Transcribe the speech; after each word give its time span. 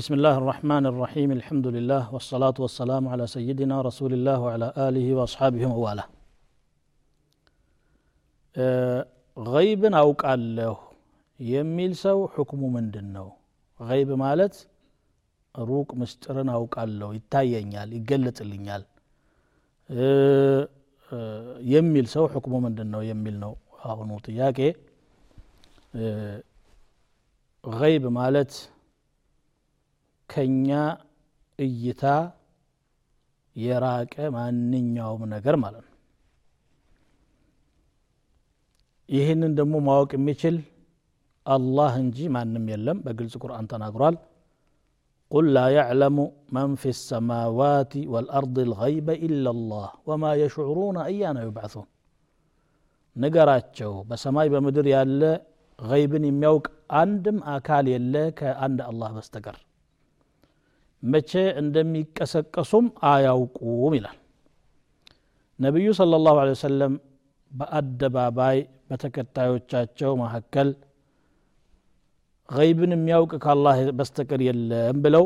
بسم 0.00 0.14
الله 0.14 0.36
الرحمن 0.42 0.84
الرحيم 0.92 1.30
الحمد 1.38 1.66
لله 1.76 2.02
والصلاة 2.14 2.56
والسلام 2.64 3.04
على 3.12 3.24
سيدنا 3.36 3.76
رسول 3.88 4.12
الله 4.16 4.36
وعلى 4.44 4.68
آله 4.88 5.06
وأصحابه 5.18 5.62
وواله 5.74 6.06
غيب 9.54 9.82
أوك 9.84 10.22
الله 10.34 10.76
يميل 11.54 11.92
سو 12.04 12.18
حكم 12.34 12.60
من 12.74 12.84
دنو 12.94 13.28
غيب 13.88 14.08
مالت 14.24 14.54
روك 15.68 15.88
مسترن 16.00 16.48
أوك 16.58 16.74
الله 16.84 17.08
يتايا 17.18 17.60
نيال 17.68 17.90
يقلت 17.98 18.36
اللي 18.44 18.58
نيال 18.64 18.82
يميل 21.74 22.06
سو 22.14 22.24
حكم 22.34 22.52
من 22.64 22.72
دنو 22.78 23.00
يميل 23.10 23.36
نو 23.42 23.52
هاو 23.82 23.98
نوطياكي 24.10 24.70
غيب 25.94 26.02
مالت 26.06 27.72
غيب 27.80 28.06
مالت 28.18 28.54
ከኛ 30.29 30.69
እይታ 31.59 32.03
የራቀ 33.55 34.15
ማንኛውም 34.35 35.21
ነገር 35.33 35.55
ማለት 35.63 35.85
ነው 35.85 35.93
ይህንን 39.09 39.51
ደግሞ 39.59 39.75
ማወቅ 39.87 40.11
የሚችል 40.17 40.55
አላህ 41.45 41.93
እንጂ 42.03 42.19
ማንም 42.35 42.63
የለም 42.73 42.99
በግልጽ 43.07 43.35
ቁርአን 43.43 43.67
ተናግሯል 43.73 44.17
قل 45.31 45.45
لا 45.53 45.67
يعلم 45.69 46.17
من 46.51 46.69
في 46.81 46.89
السماوات 46.89 47.93
والأرض 48.13 48.57
الغيب 48.59 49.07
إلا 49.27 49.49
الله 49.55 49.87
وما 50.07 50.31
يشعرون 50.43 50.97
أيان 51.09 51.37
يبعثون 51.47 51.87
ንገራቸው 53.15 53.91
በሰማይ 54.09 54.47
በምድር 54.53 54.87
ያለ 54.93 55.21
ገይብን 55.79 56.23
የሚያውቅ 56.27 56.65
አንድም 57.01 57.37
አካል 57.55 57.85
የለ 57.93 58.15
ከአንድ 58.39 58.79
አላህ 58.89 59.09
በስተቀር 59.17 59.57
መቼ 61.02 61.30
እንደሚቀሰቀሱም 61.60 62.86
አያውቁም 63.10 63.94
ይላል። 63.98 64.16
ነቢዩ 65.58 65.88
صለ 65.98 66.12
ላሁ 66.18 66.36
ለ 66.74 66.84
በአደባባይ 67.52 68.58
በተከታዮቻቸው 68.90 70.12
መካከል 70.22 70.68
ገይብን 72.48 72.92
የሚያውቅ 72.94 73.32
ከአላህ 73.42 73.78
በስተቀር 73.98 74.40
የለም 74.46 74.96
ብለው 75.04 75.24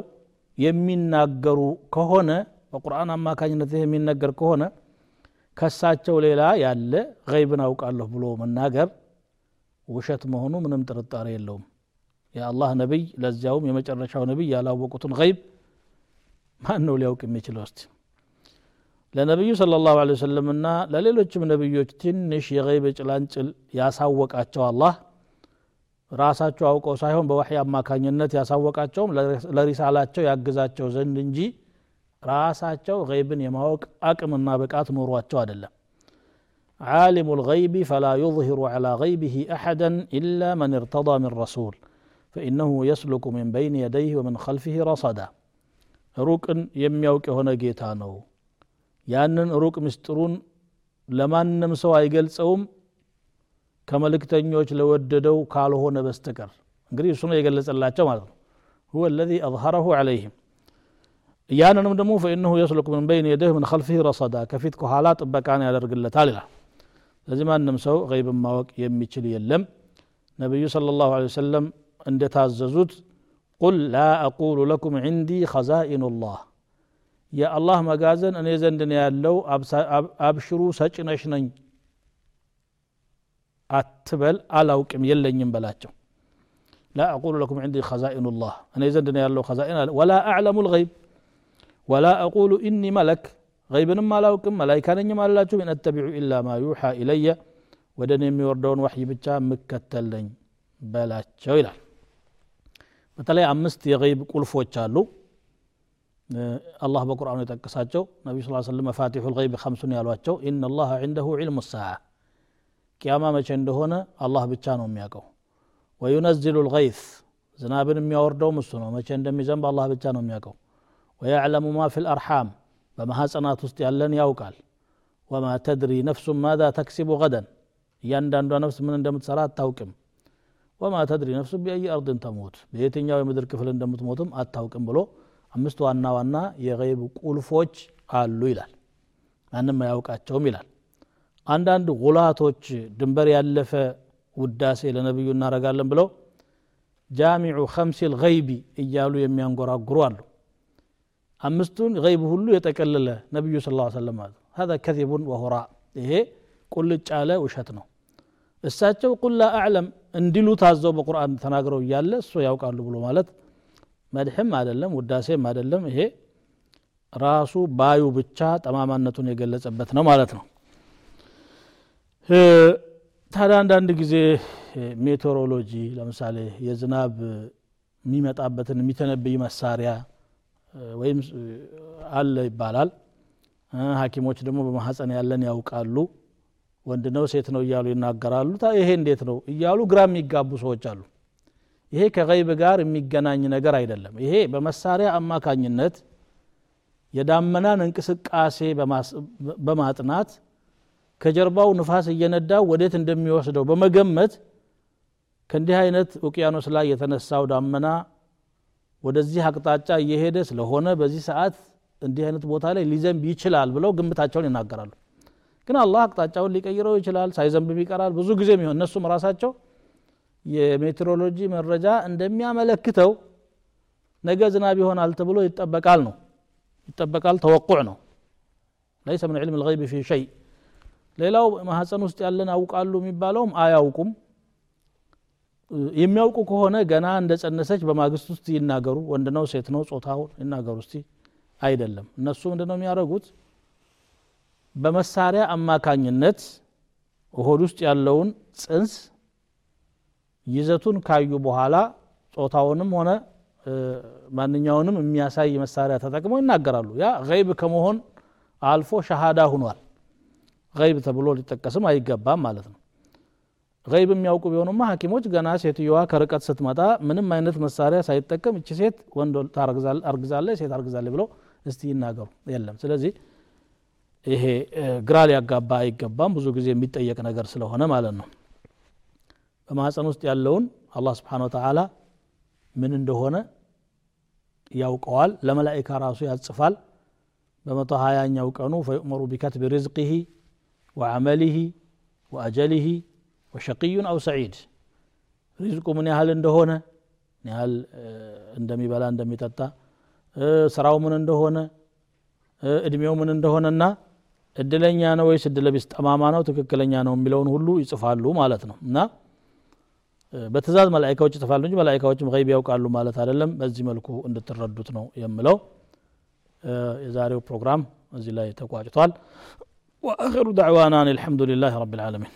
የሚናገሩ 0.58 1.61
ከሆነ 1.95 2.30
በቁርአን 2.72 3.11
አማካኝነት 3.14 3.72
የሚነገር 3.77 4.33
ከሆነ 4.41 4.62
ከሳቸው 5.56 6.17
ሌላ 6.25 6.42
ያለ 6.62 6.92
ገይብን 7.30 7.62
አውቃለሁ 7.67 8.06
ብሎ 8.14 8.25
መናገር 8.41 8.89
ውሸት 9.89 10.22
መሆኑ 10.33 10.55
ምንም 10.64 10.83
ጥርጣሬ 10.89 11.27
የለውም። 11.34 11.64
የአላህ 12.34 12.70
ነቢይ 12.80 13.02
ለዚያውም 13.22 13.67
የመጨረሻው 13.69 14.22
ነቢይ 14.30 14.48
ያላወቁትን 14.55 15.12
ገይብ 15.19 15.39
ማን 16.63 16.81
ነው 16.88 16.95
ሊያውቅ 17.02 17.21
የሚችለው 17.27 17.63
እስቲ 17.67 17.79
ለነቢዩ 19.15 19.52
ስለ 19.59 19.77
ላሁ 19.85 19.97
ለ 20.07 20.11
ወሰለምና 20.15 20.65
ለሌሎችም 20.93 21.43
ነቢዮች 21.52 21.91
ትንሽ 22.02 22.47
የገይብ 22.57 22.85
ጭላንጭል 22.97 23.47
ያሳወቃቸው 23.79 24.63
አላህ 24.69 24.93
ራሳቸው 26.11 26.65
አውቀው 26.71 26.95
ሳይሆን 27.02 27.25
በዋሕይ 27.29 27.57
አማካኝነት 27.63 28.31
ያሳወቃቸውም 28.39 29.11
ለሪሳላቸው 29.57 30.23
ያግዛቸው 30.29 30.88
ዘንድ 30.95 31.17
እንጂ 31.25 31.39
ራሳቸው 32.23 32.97
ገይብን 33.09 33.41
የማወቅ 33.45 33.83
አቅምና 34.11 34.57
ብቃት 34.63 34.89
ኖሯቸው 34.99 35.39
አይደለም 35.43 35.73
عالم 36.81 37.27
الغيب 37.33 37.83
فلا 37.83 38.13
يظهر 38.15 38.59
على 38.65 38.91
غيبه 38.95 39.35
أحدا 39.52 39.89
إلا 40.14 40.49
من 40.55 40.73
ارتضى 40.73 41.15
من 41.20 41.31
رسول 41.43 41.73
فإنه 42.36 42.86
يسلك 42.86 43.23
من 43.27 43.52
بين 43.52 43.75
يديه 43.75 44.11
ومن 44.15 44.37
خلفه 44.37 44.75
رصدا 44.83 45.27
ሩቅን 46.17 46.59
የሚያውቅ 46.83 47.23
የሆነ 47.31 47.49
ጌታ 47.64 47.81
ነው 48.02 48.14
ያንን 49.08 49.49
ሩቅ 49.64 49.75
ምስጢሩን 49.86 50.33
ለማንም 51.09 51.71
ሰው 51.83 51.92
አይገልጸውም 51.99 52.64
ከመልእክተኞች 53.87 54.70
ለወደደው 54.80 55.37
ካልሆነ 55.53 55.97
በስተቀር 56.08 56.52
እንግዲህ 56.92 57.11
እሱ 57.15 57.23
ነው 57.30 57.37
የገለጸላቸው 57.39 58.05
ማለት 58.11 58.25
ነው 58.30 58.36
هو 58.93 59.03
الذي 59.14 59.37
أظهره 59.47 59.86
عليهم 59.99 60.31
ያንንም 61.49 61.93
ደግሞ 61.99 62.11
فإنه 62.23 62.52
يسلك 62.64 62.87
من 62.95 63.03
بين 63.11 63.25
يديه 63.33 63.52
من 63.58 63.65
خلفه 63.71 63.97
رصدا 64.09 64.42
ከፊት 64.52 64.73
ከኋላ 64.81 65.08
ጥበቃን 65.20 65.61
ያደርግለታል 65.67 66.27
ይላል 66.31 66.47
ስለዚህ 67.23 67.45
ማንም 67.52 67.77
ሰው 67.86 67.97
ገይብን 68.11 68.37
ማወቅ 68.45 68.70
የሚችል 68.83 69.25
የለም 69.33 69.61
ነቢዩ 70.39 70.64
صلى 70.75 70.89
الله 70.93 71.09
عليه 71.15 71.30
وسلم 71.31 71.64
እንደታዘዙት 72.05 72.92
ቁል 73.64 73.77
ላ 73.93 74.03
አቁሉ 74.25 74.59
ለኩም 74.71 74.93
ዕንዲ 75.02 75.31
ኸዛኢኑ 75.53 76.03
ላህ 76.21 76.37
የአላህ 77.33 77.80
መጋዘን 77.87 78.36
እኔ 78.42 78.49
ዘንድ 78.61 78.81
ነው 78.89 78.97
ያለው 79.02 79.36
አብሽሩ 80.27 80.61
ሰጭነሽ 80.80 81.23
ነኝ 81.33 81.43
አትበል 83.70 84.37
አላውቅም 84.59 85.03
የለኝም 85.09 85.49
በላቸው 85.55 85.92
ላ 86.95 87.08
አቁሉ 87.15 87.33
ለኩም 87.42 87.59
ዕንዲ 87.65 87.83
ኸዛኢኑ 87.89 88.27
ላህ 88.42 88.55
እኔ 88.77 88.83
ዘንድ 88.95 89.09
ነው 89.15 89.21
ያለው 89.25 89.43
ኸዛኢን 89.49 89.92
ወላ 89.99 90.14
አዕለሙ 90.31 90.58
ልገይብ 90.67 90.89
ወላ 91.89 92.08
አቁሉ 92.23 92.52
ኢኒ 92.67 92.83
መለክ 92.97 93.23
ገይብንም 93.70 94.09
አላውቅም 94.17 94.55
መላይካ 94.61 94.95
ነኝም 94.99 95.20
አላችሁ 95.25 95.58
ኢን 95.64 95.70
አተቢዑ 95.73 96.08
ኢላ 96.20 96.39
ማ 96.47 96.55
ዩሓ 96.64 96.92
ኢለየ 97.02 97.27
ወደ 97.97 98.11
እኔ 98.17 98.23
የሚወርደውን 98.30 98.81
ዋሕይ 98.86 99.05
ብቻ 99.11 99.25
የምከተል 99.39 100.05
ነኝ 100.15 100.25
በላቸው 100.81 101.55
ይላል 101.59 101.77
በተለይ 103.20 103.45
አምስት 103.52 103.81
የገይብ 103.92 104.20
ቁልፎች 104.31 104.73
አሉ 104.83 104.95
አላህ 106.86 107.02
በቁርአኑ 107.09 107.39
የጠቀሳቸው 107.43 108.03
ነቢ 108.27 108.37
ስ 108.45 108.61
ስለም 108.67 108.86
መፋቲሑ 108.89 109.23
ልገይብ 109.31 109.53
ከምሱን 109.61 109.93
ያሏቸው 109.97 110.36
ኢነ 110.49 110.65
ላህ 110.77 110.89
ዕንደሁ 111.05 111.27
ዕልሙ 111.37 111.59
ሰዓ 111.70 111.87
ቅያማ 113.02 113.25
መቼ 113.36 113.49
እንደሆነ 113.59 113.93
አላህ 114.25 114.43
ብቻ 114.53 114.75
ነው 114.80 114.87
የሚያውቀው 114.89 115.25
ወዩነዝሉ 116.02 116.58
ልገይት 116.67 116.99
ዝናብን 117.59 117.97
የሚያወርደውም 118.02 118.58
እሱ 118.61 118.71
ነው 118.83 118.89
መቼ 118.95 119.08
እንደሚዘንብ 119.20 119.64
አላህ 119.71 119.86
ብቻ 119.93 120.03
ነው 120.15 120.21
የሚያውቀው 120.23 120.55
ወያዕለሙ 121.21 121.71
ማ 121.77 121.87
ፊ 121.93 122.03
ልአርሓም 122.05 122.49
በማሐፀናት 122.97 123.59
ውስጥ 123.65 123.77
ያለን 123.86 124.14
ያውቃል 124.20 124.55
ወማ 125.31 125.47
ተድሪ 125.65 125.93
ነፍሱን 126.09 126.37
ማዛ 126.45 126.61
ተክሲቡ 126.77 127.17
ገደን 127.23 127.47
እያንዳንዷ 128.03 128.59
ነፍስ 128.63 128.77
ምን 128.86 128.94
እንደምትሰራ 129.00 129.39
አታውቅም 129.47 129.89
ወማ 130.81 130.95
ተድሪ 131.09 131.30
ነፍሱ 131.38 131.53
ቢአይ 131.63 131.86
አርድን 131.95 132.19
ተሞት 132.24 132.56
በየትኛው 132.74 133.19
የምድር 133.21 133.45
ክፍል 133.51 133.68
እንደምትሞትም 133.74 134.30
አታውቅም 134.42 134.83
ብሎ 134.89 135.00
አምስት 135.53 135.80
ዋና 135.86 136.06
ዋና 136.18 136.36
የገይብ 136.65 137.01
ቁልፎች 137.21 137.74
አሉ 138.19 138.42
ይላል 138.51 138.71
ማንም 139.53 139.80
አያውቃቸውም 139.86 140.45
ይላል 140.50 140.68
አንዳንድ 141.47 141.88
ጉላቶች 142.03 142.63
ድንበር 143.00 143.30
ያለፈ 143.36 143.71
ውዳሴ 144.38 144.92
ለነቢዩ 144.95 145.30
እናረጋለን 145.36 145.88
ብለው 145.92 146.07
ጃሚዑ 147.12 147.62
ከምሲል 147.75 148.13
ገይቢ 148.24 148.50
እያሉ 148.83 149.13
የሚያንጎራጉሩ 149.21 150.00
አሉ 150.07 150.19
አምስቱን 151.42 151.94
ገይብ 152.06 152.21
ሁሉ 152.33 152.47
የጠቀለለ 152.56 153.09
ነቢዩ 153.36 153.57
ስ 153.65 153.69
ሰለም 153.97 154.15
ማለት 154.21 154.38
هذا 154.59 154.75
كذب 154.86 155.12
وهراء 155.31 155.65
ይሄ 155.95 156.12
ቁልጭ 156.71 157.07
ያለ 157.18 157.31
ውሸት 157.44 157.69
ነው 157.77 157.86
እሳቸው 158.63 159.12
ቁል 159.21 159.33
ላ 159.39 159.45
አዕለም 159.59 159.86
እንዲሉ 160.14 160.49
ታዘው 160.61 160.93
በቁርአን 160.97 161.32
ተናግረው 161.43 161.81
እያለ 161.85 162.12
እሱ 162.23 162.32
ያውቃሉ 162.47 162.79
ብሎ 162.87 162.97
ማለት 163.06 163.29
መድሕም 164.12 164.50
አይደለም 164.58 164.91
ውዳሴም 164.99 165.44
አይደለም። 165.50 165.82
ይሄ 165.91 166.00
ራሱ 167.12 167.55
ባዩ 167.79 168.02
ብቻ 168.16 168.38
ጠማማነቱን 168.64 169.26
የገለጸበት 169.32 169.90
ነው 169.96 170.05
ማለት 170.11 170.31
ነው። 170.37 170.44
ታዲያ 173.32 173.56
አንዳንድ 173.62 173.90
ጊዜ 174.00 174.14
ሜቴሮሎጂ 175.05 175.72
ለምሳሌ 175.96 176.37
የዝናብ 176.67 177.14
የሚመጣበትን 178.05 178.78
የሚተነብይ 178.82 179.37
መሳሪያ 179.44 179.90
ወይም 180.94 181.19
አለ 182.12 182.37
ይባላል። 182.49 182.88
ሀኪሞች 184.00 184.38
ደግሞ 184.46 184.60
በማሐፀን 184.67 185.10
ያለን 185.17 185.43
ያውቃሉ 185.49 185.96
ወንድ 186.86 187.04
ነው 187.14 187.25
ሴት 187.32 187.46
ነው 187.54 187.60
እያሉ 187.64 187.86
ይናገራሉ። 187.92 188.48
ይሄ 188.78 188.88
እንዴት 188.98 189.20
ነው 189.28 189.36
እያሉ 189.52 189.81
ግራ 189.92 190.00
የሚጋቡ 190.06 190.50
ሰዎች 190.62 190.82
አሉ። 190.90 191.00
ይሄ 191.92 192.02
ከገይብ 192.16 192.48
ጋር 192.60 192.78
የሚገናኝ 192.82 193.42
ነገር 193.54 193.75
አይደለም። 193.81 194.14
ይሄ 194.25 194.34
በመሳሪያ 194.52 195.08
አማካኝነት 195.19 195.96
የዳመናን 197.14 197.81
እንቅስቃሴ 197.86 198.58
በማጥናት 199.66 200.31
ከጀርባው 201.20 201.69
ንፋስ 201.78 202.06
እየነዳው 202.14 202.62
ወዴት 202.70 202.94
እንደሚወስደው 203.00 203.64
በመገመት 203.69 204.32
ከእንዲህ 205.50 205.76
አይነት 205.82 206.10
ውቅያኖስ 206.26 206.66
ላይ 206.76 206.84
የተነሳው 206.92 207.44
ዳመና 207.52 207.86
ወደዚህ 209.04 209.42
አቅጣጫ 209.48 209.88
እየሄደ 210.02 210.36
ስለሆነ 210.50 210.86
በዚህ 211.00 211.22
ሰዓት 211.28 211.56
እንዲህ 212.02 212.25
አይነት 212.28 212.44
ቦታ 212.52 212.66
ላይ 212.76 212.84
ሊዘንብ 212.92 213.22
ይችላል 213.31 213.69
ብለው 213.76 213.90
ግምታቸውን 213.98 214.46
ይናገራሉ 214.48 214.92
ግን 215.69 215.76
አላህ 215.82 216.00
አቅጣጫውን 216.06 216.52
ሊቀይረው 216.56 216.94
ይችላል 216.99 217.31
ሳይዘንብም 217.37 217.78
ይቀራል። 217.82 218.12
ብዙ 218.19 218.28
ጊዜ 218.40 218.50
የሚሆን 218.55 218.76
እነሱም 218.76 219.05
ራሳቸው 219.12 219.50
የሜትሮሎጂ 220.46 221.38
መረጃ 221.55 221.87
እንደሚያመለክተው 222.08 223.11
ነገ 224.25 224.40
ዝናብ 224.55 224.76
ይሆናል 224.82 225.12
ተብሎ 225.19 225.38
ይጠበቃል 225.46 226.00
ነው። 226.06 226.14
ይጠበቃል 226.88 227.37
ተወቁዕ 227.44 227.78
ነው። 227.88 227.96
ለይሰ 229.06 229.22
ምን 229.31 229.38
ዕልም 229.40 229.56
ልገይብ 229.61 229.82
ፊ 229.90 230.02
ሸይ። 230.11 230.22
ሌላው 231.19 231.46
ማህፀን 231.69 232.02
ውስጥ 232.06 232.19
ያለን 232.25 232.49
ያውቃሉ 232.55 232.93
የሚባለውም 233.02 233.50
አያውቁም። 233.62 234.10
የሚያውቁ 235.99 236.38
ከሆነ 236.50 236.76
ገና 236.90 237.06
እንደ 237.20 237.32
ጸነሰች 237.43 237.82
በማግስት 237.88 238.26
ውስጥ 238.32 238.46
ይናገሩ። 238.56 238.99
ወንድ 239.12 239.28
ነው 239.37 239.44
ሴት 239.52 239.69
ነው 239.75 239.82
ጾታው 239.90 240.20
ይናገሩ። 240.40 240.76
እስቲ 240.84 240.94
አይደለም። 241.62 242.06
እነሱ 242.20 242.43
ምንድን 242.52 242.69
ነው 242.70 242.76
የሚያደርጉት 242.78 243.26
በመሳሪያ 244.76 245.42
አማካኝነት 245.54 246.40
ሆድ 247.34 247.60
ውስጥ 247.66 247.78
ያለውን 247.86 248.28
ጽንስ 248.62 248.92
ይዘቱን 250.46 250.96
ካዩ 251.06 251.30
በኋላ 251.44 251.76
ጾታውንም 252.36 252.90
ሆነ 252.98 253.10
ማንኛውንም 254.38 254.96
የሚያሳይ 255.00 255.52
መሳሪያ 255.62 255.96
ተጠቅመው 256.02 256.38
ይናገራሉ። 256.40 256.88
ያ 257.02 257.08
ገይብ 257.28 257.50
ከመሆን 257.60 257.96
አልፎ 258.62 259.00
ሸሃዳ 259.08 259.40
ሁኗል። 259.52 259.78
ገይብ 260.74 260.96
ተብሎ 261.06 261.26
ሊጠቀስም 261.38 261.84
አይገባም 261.90 262.40
ማለት 262.46 262.66
ነው። 262.72 262.78
ገይብ 263.86 264.10
የሚያውቁ 264.14 264.44
ቢሆኑማ 264.52 264.82
ሐኪሞች 264.90 265.24
ገና 265.32 265.48
ሴትዮዋ 265.62 265.98
ከርቀት 266.10 266.42
ስትመጣ 266.46 266.78
ምንም 267.08 267.26
አይነት 267.36 267.56
መሳሪያ 267.64 267.98
ሳይጠቀም 268.06 268.54
እቺ 268.60 268.68
ሴት 268.78 268.96
ወንድ 269.18 269.34
አርግዛለች 270.06 270.56
ሴት 270.60 270.72
አርግዛለች 270.76 271.12
ብለው 271.16 271.26
እስቲ 271.66 271.80
ይናገሩ። 271.90 272.26
የለም። 272.52 272.76
ስለዚህ 272.82 273.12
ይሄ 274.26 274.44
ግራ 275.08 275.16
ሊያጋባ 275.28 275.70
አይገባም። 275.80 276.32
ብዙ 276.36 276.46
ጊዜ 276.56 276.66
የሚጠየቅ 276.72 277.18
ነገር 277.26 277.46
ስለሆነ 277.52 277.82
ማለት 277.92 278.14
ነው። 278.20 278.26
በማህፀን 279.68 280.06
ውስጥ 280.10 280.22
ያለውን 280.30 280.64
አላህ 280.96 281.12
ስብሓን 281.18 281.42
ወተላ 281.46 281.78
ምን 282.76 282.92
እንደሆነ 282.98 283.36
ያውቀዋል። 284.72 285.30
ለመላይካ 285.46 285.98
ራሱ 286.04 286.20
ያጽፋል። 286.28 286.74
በመቶ 287.66 287.92
ሀያኛው 288.02 288.48
ቀኑ 288.58 288.74
ፈዩእመሩ 288.88 289.20
ቢከትቢ 289.30 289.62
ሪዝቅህ 289.74 290.10
ወዓመሊህ 290.96 291.56
ወአጀሊህ 292.32 292.86
ወሸቅዩን 293.54 294.06
አው 294.10 294.18
ሰዒድ። 294.26 294.54
ሪዝቁ 295.60 295.86
ምን 295.98 296.06
ያህል 296.12 296.28
እንደሆነ 296.36 296.70
ምን 297.44 297.50
ያህል 297.52 297.72
እንደሚበላ 298.58 299.04
እንደሚጠጣ 299.12 299.58
ስራው 300.74 300.96
ምን 301.04 301.14
እንደሆነ 301.20 301.58
እድሜው 302.86 303.14
ምን 303.20 303.28
እንደሆነና 303.34 303.82
እድለኛ 304.57 305.01
ነው 305.19 305.25
ወይስ 305.29 305.44
እድለቢስ 305.50 305.85
ጠማማ 305.94 306.23
ነው 306.35 306.41
ትክክለኛ 306.50 306.94
ነው 307.07 307.13
የሚለውን 307.17 307.50
ሁሉ 307.56 307.67
ይጽፋሉ 307.83 308.25
ማለት 308.39 308.63
ነው 308.69 308.77
እና 308.88 308.97
በትእዛዝ 310.53 310.88
መላይካዎች 310.95 311.33
ይጽፋሉ 311.38 311.61
እንጂ 311.67 311.75
መላይካዎችም 311.81 312.27
ገይብ 312.33 312.50
ያውቃሉ 312.56 312.85
ማለት 312.97 313.15
አይደለም 313.21 313.51
በዚህ 313.59 313.83
መልኩ 313.89 314.07
እንድትረዱት 314.29 314.89
ነው 314.97 315.06
የምለው 315.23 315.56
የዛሬው 317.06 317.41
ፕሮግራም 317.50 317.83
እዚህ 318.19 318.33
ላይ 318.39 318.50
ተቋጭቷል 318.61 319.11
وآخر 320.03 320.45
دعوانا 320.59 320.97
أن 321.01 321.09
الحمد 321.15 321.41
لله 321.50 321.73
رب 321.83 321.94
العالمين 321.97 322.31